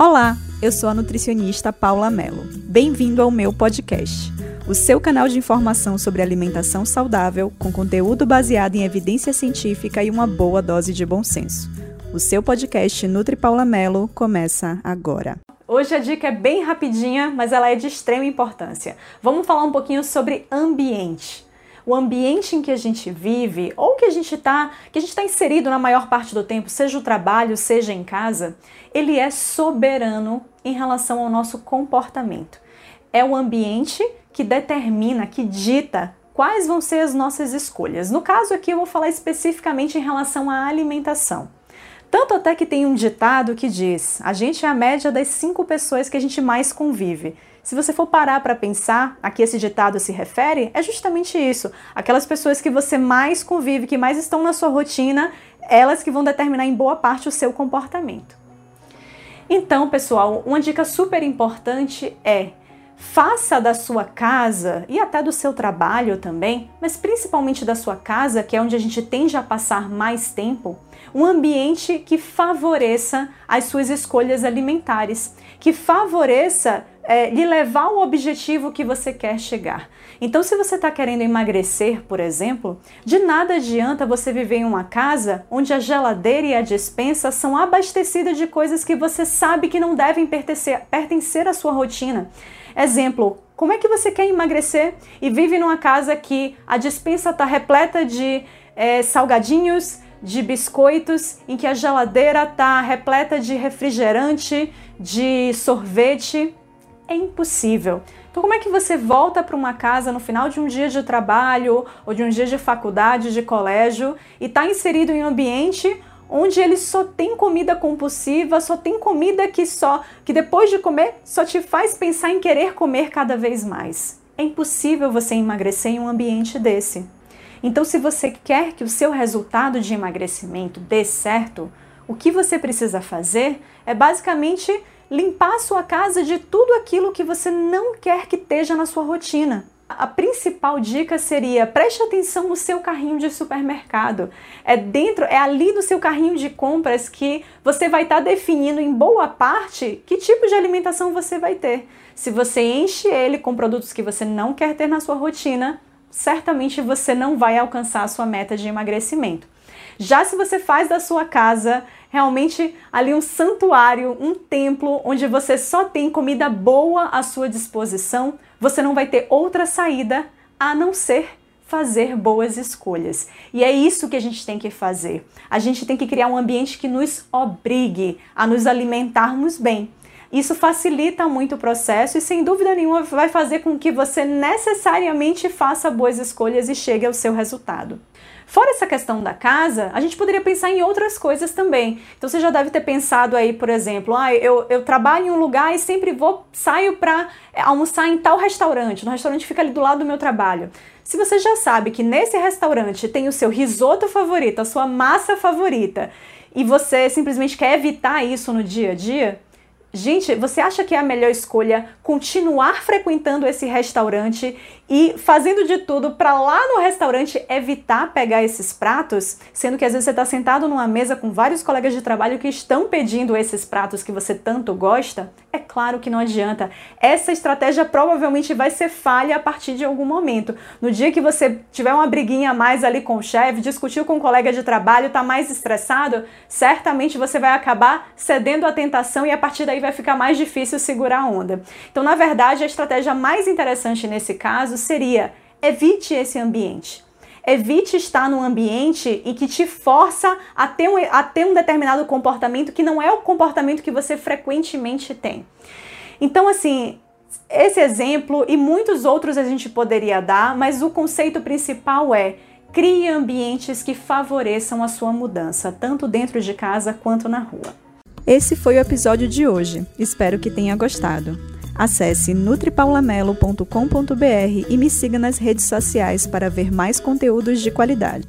Olá, 0.00 0.34
eu 0.62 0.72
sou 0.72 0.88
a 0.88 0.94
nutricionista 0.94 1.74
Paula 1.74 2.08
Mello. 2.08 2.44
Bem-vindo 2.64 3.20
ao 3.20 3.30
meu 3.30 3.52
podcast, 3.52 4.32
o 4.66 4.74
seu 4.74 4.98
canal 4.98 5.28
de 5.28 5.36
informação 5.36 5.98
sobre 5.98 6.22
alimentação 6.22 6.86
saudável 6.86 7.52
com 7.58 7.70
conteúdo 7.70 8.24
baseado 8.24 8.76
em 8.76 8.82
evidência 8.82 9.30
científica 9.34 10.02
e 10.02 10.08
uma 10.08 10.26
boa 10.26 10.62
dose 10.62 10.94
de 10.94 11.04
bom 11.04 11.22
senso. 11.22 11.68
O 12.14 12.18
seu 12.18 12.42
podcast 12.42 13.06
Nutri 13.06 13.36
Paula 13.36 13.66
Mello 13.66 14.08
começa 14.14 14.80
agora. 14.82 15.36
Hoje 15.68 15.94
a 15.94 15.98
dica 15.98 16.28
é 16.28 16.32
bem 16.32 16.64
rapidinha, 16.64 17.30
mas 17.30 17.52
ela 17.52 17.68
é 17.68 17.74
de 17.74 17.86
extrema 17.86 18.24
importância. 18.24 18.96
Vamos 19.22 19.46
falar 19.46 19.64
um 19.64 19.70
pouquinho 19.70 20.02
sobre 20.02 20.46
ambiente 20.50 21.44
o 21.90 21.94
ambiente 21.94 22.54
em 22.54 22.62
que 22.62 22.70
a 22.70 22.76
gente 22.76 23.10
vive 23.10 23.72
ou 23.76 23.96
que 23.96 24.04
a 24.04 24.10
gente 24.10 24.36
está 24.36 24.70
que 24.92 24.98
a 24.98 25.00
gente 25.00 25.10
está 25.10 25.24
inserido 25.24 25.68
na 25.68 25.78
maior 25.78 26.08
parte 26.08 26.32
do 26.32 26.44
tempo, 26.44 26.70
seja 26.70 26.96
o 26.96 27.02
trabalho, 27.02 27.56
seja 27.56 27.92
em 27.92 28.04
casa, 28.04 28.56
ele 28.94 29.18
é 29.18 29.28
soberano 29.28 30.44
em 30.64 30.72
relação 30.72 31.18
ao 31.18 31.28
nosso 31.28 31.58
comportamento. 31.58 32.60
É 33.12 33.24
o 33.24 33.34
ambiente 33.34 34.08
que 34.32 34.44
determina, 34.44 35.26
que 35.26 35.42
dita 35.42 36.14
quais 36.32 36.68
vão 36.68 36.80
ser 36.80 37.00
as 37.00 37.12
nossas 37.12 37.52
escolhas. 37.52 38.08
No 38.08 38.22
caso 38.22 38.54
aqui 38.54 38.70
eu 38.70 38.76
vou 38.76 38.86
falar 38.86 39.08
especificamente 39.08 39.98
em 39.98 40.00
relação 40.00 40.48
à 40.48 40.66
alimentação. 40.66 41.59
Tanto 42.10 42.34
até 42.34 42.54
que 42.54 42.66
tem 42.66 42.84
um 42.84 42.94
ditado 42.94 43.54
que 43.54 43.68
diz: 43.68 44.20
a 44.22 44.32
gente 44.32 44.66
é 44.66 44.68
a 44.68 44.74
média 44.74 45.12
das 45.12 45.28
cinco 45.28 45.64
pessoas 45.64 46.08
que 46.08 46.16
a 46.16 46.20
gente 46.20 46.40
mais 46.40 46.72
convive. 46.72 47.36
Se 47.62 47.74
você 47.74 47.92
for 47.92 48.06
parar 48.06 48.40
para 48.40 48.54
pensar 48.54 49.18
a 49.22 49.30
que 49.30 49.42
esse 49.42 49.58
ditado 49.58 50.00
se 50.00 50.10
refere, 50.10 50.70
é 50.72 50.82
justamente 50.82 51.38
isso. 51.38 51.70
Aquelas 51.94 52.26
pessoas 52.26 52.60
que 52.60 52.70
você 52.70 52.96
mais 52.96 53.42
convive, 53.42 53.86
que 53.86 53.98
mais 53.98 54.18
estão 54.18 54.42
na 54.42 54.52
sua 54.52 54.70
rotina, 54.70 55.30
elas 55.68 56.02
que 56.02 56.10
vão 56.10 56.24
determinar 56.24 56.64
em 56.64 56.74
boa 56.74 56.96
parte 56.96 57.28
o 57.28 57.32
seu 57.32 57.52
comportamento. 57.52 58.34
Então, 59.48 59.88
pessoal, 59.88 60.42
uma 60.46 60.60
dica 60.60 60.84
super 60.84 61.22
importante 61.22 62.16
é 62.24 62.50
faça 63.00 63.58
da 63.58 63.72
sua 63.72 64.04
casa 64.04 64.84
e 64.86 65.00
até 65.00 65.22
do 65.22 65.32
seu 65.32 65.54
trabalho 65.54 66.18
também, 66.18 66.70
mas 66.80 66.98
principalmente 66.98 67.64
da 67.64 67.74
sua 67.74 67.96
casa, 67.96 68.42
que 68.42 68.54
é 68.54 68.60
onde 68.60 68.76
a 68.76 68.78
gente 68.78 69.00
tende 69.00 69.36
a 69.38 69.42
passar 69.42 69.88
mais 69.88 70.30
tempo, 70.32 70.78
um 71.14 71.24
ambiente 71.24 71.98
que 71.98 72.18
favoreça 72.18 73.30
as 73.48 73.64
suas 73.64 73.88
escolhas 73.88 74.44
alimentares, 74.44 75.34
que 75.58 75.72
favoreça 75.72 76.84
é, 77.04 77.30
lhe 77.30 77.44
levar 77.46 77.84
ao 77.84 78.00
objetivo 78.00 78.72
que 78.72 78.84
você 78.84 79.12
quer 79.12 79.38
chegar. 79.38 79.88
Então, 80.20 80.42
se 80.42 80.56
você 80.56 80.74
está 80.74 80.90
querendo 80.90 81.22
emagrecer, 81.22 82.02
por 82.02 82.20
exemplo, 82.20 82.80
de 83.04 83.18
nada 83.18 83.54
adianta 83.54 84.06
você 84.06 84.32
viver 84.32 84.56
em 84.56 84.64
uma 84.64 84.84
casa 84.84 85.46
onde 85.50 85.72
a 85.72 85.78
geladeira 85.78 86.46
e 86.46 86.54
a 86.54 86.60
despensa 86.60 87.30
são 87.30 87.56
abastecidas 87.56 88.36
de 88.36 88.46
coisas 88.46 88.84
que 88.84 88.94
você 88.94 89.24
sabe 89.24 89.68
que 89.68 89.80
não 89.80 89.94
devem 89.94 90.26
pertencer, 90.26 90.82
pertencer 90.90 91.48
à 91.48 91.54
sua 91.54 91.72
rotina. 91.72 92.30
Exemplo, 92.76 93.38
como 93.56 93.72
é 93.72 93.78
que 93.78 93.88
você 93.88 94.10
quer 94.10 94.26
emagrecer 94.26 94.94
e 95.20 95.30
vive 95.30 95.58
numa 95.58 95.76
casa 95.76 96.14
que 96.16 96.56
a 96.66 96.76
dispensa 96.76 97.30
está 97.30 97.44
repleta 97.44 98.04
de 98.04 98.44
é, 98.76 99.02
salgadinhos, 99.02 99.98
de 100.22 100.42
biscoitos, 100.42 101.38
em 101.48 101.56
que 101.56 101.66
a 101.66 101.74
geladeira 101.74 102.44
está 102.44 102.80
repleta 102.80 103.40
de 103.40 103.54
refrigerante, 103.54 104.72
de 104.98 105.52
sorvete? 105.54 106.54
É 107.10 107.16
impossível. 107.16 108.02
Então, 108.30 108.40
como 108.40 108.54
é 108.54 108.60
que 108.60 108.68
você 108.68 108.96
volta 108.96 109.42
para 109.42 109.56
uma 109.56 109.74
casa 109.74 110.12
no 110.12 110.20
final 110.20 110.48
de 110.48 110.60
um 110.60 110.68
dia 110.68 110.88
de 110.88 111.02
trabalho 111.02 111.84
ou 112.06 112.14
de 112.14 112.22
um 112.22 112.28
dia 112.28 112.46
de 112.46 112.56
faculdade, 112.56 113.32
de 113.32 113.42
colégio 113.42 114.14
e 114.40 114.46
está 114.46 114.64
inserido 114.64 115.10
em 115.10 115.24
um 115.24 115.26
ambiente 115.26 116.00
onde 116.28 116.60
ele 116.60 116.76
só 116.76 117.02
tem 117.02 117.36
comida 117.36 117.74
compulsiva, 117.74 118.60
só 118.60 118.76
tem 118.76 119.00
comida 119.00 119.48
que 119.48 119.66
só 119.66 120.04
que 120.24 120.32
depois 120.32 120.70
de 120.70 120.78
comer 120.78 121.14
só 121.24 121.44
te 121.44 121.60
faz 121.60 121.94
pensar 121.94 122.30
em 122.30 122.38
querer 122.38 122.74
comer 122.74 123.10
cada 123.10 123.36
vez 123.36 123.64
mais. 123.64 124.20
É 124.38 124.44
impossível 124.44 125.10
você 125.10 125.34
emagrecer 125.34 125.90
em 125.90 125.98
um 125.98 126.06
ambiente 126.06 126.58
desse. 126.60 127.04
Então, 127.62 127.84
se 127.84 127.98
você 127.98 128.30
quer 128.30 128.72
que 128.72 128.84
o 128.84 128.88
seu 128.88 129.10
resultado 129.10 129.80
de 129.80 129.92
emagrecimento 129.92 130.78
dê 130.80 131.04
certo, 131.04 131.70
o 132.10 132.14
que 132.16 132.32
você 132.32 132.58
precisa 132.58 133.00
fazer 133.00 133.62
é 133.86 133.94
basicamente 133.94 134.76
limpar 135.08 135.54
a 135.54 135.58
sua 135.60 135.84
casa 135.84 136.24
de 136.24 136.40
tudo 136.40 136.72
aquilo 136.72 137.12
que 137.12 137.22
você 137.22 137.52
não 137.52 137.94
quer 137.94 138.26
que 138.26 138.34
esteja 138.34 138.74
na 138.74 138.84
sua 138.84 139.04
rotina. 139.04 139.64
A 139.88 140.08
principal 140.08 140.80
dica 140.80 141.18
seria 141.18 141.68
preste 141.68 142.02
atenção 142.02 142.48
no 142.48 142.56
seu 142.56 142.80
carrinho 142.80 143.16
de 143.20 143.30
supermercado. 143.30 144.28
É 144.64 144.76
dentro, 144.76 145.24
é 145.24 145.36
ali 145.36 145.70
no 145.70 145.82
seu 145.82 146.00
carrinho 146.00 146.36
de 146.36 146.50
compras 146.50 147.08
que 147.08 147.44
você 147.62 147.88
vai 147.88 148.02
estar 148.02 148.16
tá 148.16 148.22
definindo 148.22 148.80
em 148.80 148.92
boa 148.92 149.28
parte 149.28 150.02
que 150.04 150.16
tipo 150.16 150.48
de 150.48 150.54
alimentação 150.54 151.12
você 151.12 151.38
vai 151.38 151.54
ter. 151.54 151.86
Se 152.16 152.32
você 152.32 152.60
enche 152.60 153.06
ele 153.06 153.38
com 153.38 153.54
produtos 153.54 153.92
que 153.92 154.02
você 154.02 154.24
não 154.24 154.52
quer 154.52 154.74
ter 154.74 154.88
na 154.88 154.98
sua 154.98 155.14
rotina, 155.14 155.80
certamente 156.10 156.80
você 156.80 157.14
não 157.14 157.38
vai 157.38 157.56
alcançar 157.56 158.02
a 158.02 158.08
sua 158.08 158.26
meta 158.26 158.56
de 158.56 158.66
emagrecimento. 158.66 159.46
Já 160.02 160.24
se 160.24 160.34
você 160.34 160.58
faz 160.58 160.88
da 160.88 160.98
sua 160.98 161.26
casa 161.26 161.84
realmente 162.10 162.74
ali 162.92 163.14
um 163.14 163.20
santuário, 163.22 164.16
um 164.20 164.34
templo 164.34 165.00
onde 165.04 165.26
você 165.26 165.56
só 165.56 165.84
tem 165.84 166.10
comida 166.10 166.50
boa 166.50 167.06
à 167.06 167.22
sua 167.22 167.48
disposição, 167.48 168.34
você 168.60 168.82
não 168.82 168.94
vai 168.94 169.06
ter 169.06 169.26
outra 169.30 169.64
saída 169.64 170.26
a 170.58 170.74
não 170.74 170.92
ser 170.92 171.38
fazer 171.66 172.16
boas 172.16 172.56
escolhas. 172.56 173.28
E 173.54 173.62
é 173.62 173.70
isso 173.70 174.08
que 174.08 174.16
a 174.16 174.20
gente 174.20 174.44
tem 174.44 174.58
que 174.58 174.70
fazer. 174.70 175.24
A 175.48 175.60
gente 175.60 175.86
tem 175.86 175.96
que 175.96 176.06
criar 176.06 176.26
um 176.26 176.36
ambiente 176.36 176.76
que 176.76 176.88
nos 176.88 177.24
obrigue 177.30 178.18
a 178.34 178.44
nos 178.44 178.66
alimentarmos 178.66 179.56
bem. 179.56 179.88
Isso 180.32 180.54
facilita 180.54 181.28
muito 181.28 181.54
o 181.54 181.58
processo 181.58 182.18
e, 182.18 182.20
sem 182.20 182.42
dúvida 182.42 182.74
nenhuma, 182.74 183.02
vai 183.02 183.28
fazer 183.28 183.60
com 183.60 183.78
que 183.78 183.90
você 183.90 184.24
necessariamente 184.24 185.48
faça 185.48 185.90
boas 185.90 186.18
escolhas 186.18 186.68
e 186.68 186.74
chegue 186.74 187.06
ao 187.06 187.12
seu 187.12 187.32
resultado. 187.32 188.00
Fora 188.50 188.72
essa 188.72 188.84
questão 188.84 189.22
da 189.22 189.32
casa, 189.32 189.92
a 189.94 190.00
gente 190.00 190.16
poderia 190.16 190.40
pensar 190.40 190.72
em 190.72 190.82
outras 190.82 191.16
coisas 191.16 191.52
também. 191.52 192.02
Então 192.18 192.28
você 192.28 192.40
já 192.40 192.50
deve 192.50 192.68
ter 192.68 192.80
pensado 192.80 193.36
aí, 193.36 193.52
por 193.52 193.68
exemplo, 193.68 194.12
ah, 194.12 194.34
eu, 194.34 194.66
eu 194.68 194.82
trabalho 194.84 195.26
em 195.26 195.30
um 195.30 195.38
lugar 195.38 195.72
e 195.72 195.78
sempre 195.78 196.10
vou, 196.10 196.44
saio 196.52 196.96
para 196.96 197.28
é, 197.52 197.60
almoçar 197.60 198.08
em 198.08 198.18
tal 198.18 198.36
restaurante. 198.36 199.04
No 199.04 199.12
restaurante 199.12 199.46
fica 199.46 199.62
ali 199.62 199.70
do 199.70 199.80
lado 199.80 200.00
do 200.00 200.04
meu 200.04 200.18
trabalho. 200.18 200.68
Se 201.04 201.16
você 201.16 201.38
já 201.38 201.54
sabe 201.54 201.92
que 201.92 202.02
nesse 202.02 202.36
restaurante 202.38 203.06
tem 203.06 203.28
o 203.28 203.32
seu 203.32 203.50
risoto 203.50 204.08
favorito, 204.08 204.58
a 204.58 204.64
sua 204.64 204.84
massa 204.84 205.36
favorita, 205.36 206.10
e 206.52 206.64
você 206.64 207.08
simplesmente 207.08 207.56
quer 207.56 207.74
evitar 207.74 208.24
isso 208.24 208.52
no 208.52 208.64
dia 208.64 208.90
a 208.90 208.94
dia, 208.96 209.40
Gente, 209.92 210.36
você 210.36 210.60
acha 210.60 210.84
que 210.84 210.94
é 210.94 210.98
a 210.98 211.02
melhor 211.02 211.30
escolha 211.30 211.88
continuar 212.00 212.82
frequentando 212.82 213.44
esse 213.44 213.66
restaurante 213.66 214.56
e 214.88 215.14
fazendo 215.18 215.66
de 215.66 215.78
tudo 215.78 216.12
para 216.12 216.40
lá 216.40 216.60
no 216.68 216.80
restaurante 216.80 217.44
evitar 217.48 218.12
pegar 218.12 218.42
esses 218.42 218.72
pratos, 218.72 219.38
sendo 219.52 219.76
que 219.76 219.84
às 219.84 219.92
vezes 219.92 220.04
você 220.04 220.10
está 220.10 220.24
sentado 220.24 220.68
numa 220.68 220.86
mesa 220.86 221.16
com 221.16 221.32
vários 221.32 221.62
colegas 221.62 221.92
de 221.92 222.02
trabalho 222.02 222.38
que 222.38 222.48
estão 222.48 222.88
pedindo 222.88 223.36
esses 223.36 223.64
pratos 223.64 224.02
que 224.02 224.12
você 224.12 224.32
tanto 224.32 224.74
gosta? 224.74 225.32
É 225.52 225.58
claro 225.58 225.98
que 225.98 226.08
não 226.08 226.20
adianta. 226.20 226.70
Essa 227.00 227.32
estratégia 227.32 227.84
provavelmente 227.84 228.54
vai 228.54 228.70
ser 228.70 228.88
falha 228.88 229.34
a 229.34 229.38
partir 229.40 229.74
de 229.74 229.84
algum 229.84 230.04
momento. 230.04 230.54
No 230.80 230.92
dia 230.92 231.10
que 231.10 231.20
você 231.20 231.58
tiver 231.72 231.92
uma 231.92 232.06
briguinha 232.06 232.52
a 232.52 232.54
mais 232.54 232.84
ali 232.84 233.00
com 233.00 233.16
o 233.16 233.22
chefe, 233.22 233.60
discutiu 233.60 234.04
com 234.04 234.14
um 234.14 234.20
colega 234.20 234.52
de 234.52 234.62
trabalho, 234.62 235.08
está 235.08 235.24
mais 235.24 235.50
estressado, 235.50 236.24
certamente 236.48 237.18
você 237.18 237.40
vai 237.40 237.52
acabar 237.52 238.12
cedendo 238.14 238.64
à 238.64 238.72
tentação 238.72 239.26
e 239.26 239.32
a 239.32 239.38
partir 239.38 239.66
daí 239.66 239.80
vai 239.80 239.90
ficar 239.90 240.16
mais 240.16 240.38
difícil 240.38 240.78
segurar 240.78 241.22
a 241.22 241.26
onda. 241.26 241.62
Então, 241.90 242.04
na 242.04 242.14
verdade, 242.14 242.62
a 242.62 242.66
estratégia 242.66 243.12
mais 243.12 243.48
interessante 243.48 244.06
nesse 244.06 244.34
caso 244.34 244.76
seria 244.76 245.32
evite 245.60 246.14
esse 246.14 246.38
ambiente. 246.38 247.09
Evite 247.50 247.96
estar 247.96 248.30
num 248.30 248.40
ambiente 248.40 249.22
em 249.24 249.34
que 249.34 249.48
te 249.48 249.66
força 249.66 250.38
a 250.54 250.68
ter, 250.68 250.88
um, 250.88 250.96
a 251.10 251.20
ter 251.24 251.44
um 251.44 251.52
determinado 251.52 252.04
comportamento 252.04 252.70
que 252.70 252.80
não 252.80 253.02
é 253.02 253.10
o 253.10 253.22
comportamento 253.22 253.82
que 253.82 253.90
você 253.90 254.16
frequentemente 254.16 255.16
tem. 255.16 255.44
Então, 256.20 256.46
assim, 256.46 257.00
esse 257.50 257.80
exemplo 257.80 258.44
e 258.46 258.56
muitos 258.56 259.04
outros 259.04 259.36
a 259.36 259.42
gente 259.42 259.68
poderia 259.68 260.20
dar, 260.20 260.56
mas 260.56 260.80
o 260.80 260.90
conceito 260.90 261.40
principal 261.40 262.14
é 262.14 262.36
crie 262.72 263.08
ambientes 263.08 263.82
que 263.82 263.94
favoreçam 263.94 264.80
a 264.80 264.86
sua 264.86 265.12
mudança, 265.12 265.72
tanto 265.72 266.06
dentro 266.06 266.40
de 266.40 266.54
casa 266.54 266.92
quanto 266.92 267.28
na 267.28 267.40
rua. 267.40 267.74
Esse 268.24 268.54
foi 268.54 268.76
o 268.76 268.80
episódio 268.80 269.26
de 269.26 269.48
hoje. 269.48 269.84
Espero 269.98 270.38
que 270.38 270.52
tenha 270.52 270.76
gostado. 270.76 271.36
Acesse 271.80 272.34
nutripaulamelo.com.br 272.34 274.66
e 274.68 274.76
me 274.76 274.90
siga 274.90 275.18
nas 275.18 275.38
redes 275.38 275.64
sociais 275.64 276.26
para 276.26 276.50
ver 276.50 276.70
mais 276.70 277.00
conteúdos 277.00 277.62
de 277.62 277.70
qualidade. 277.70 278.28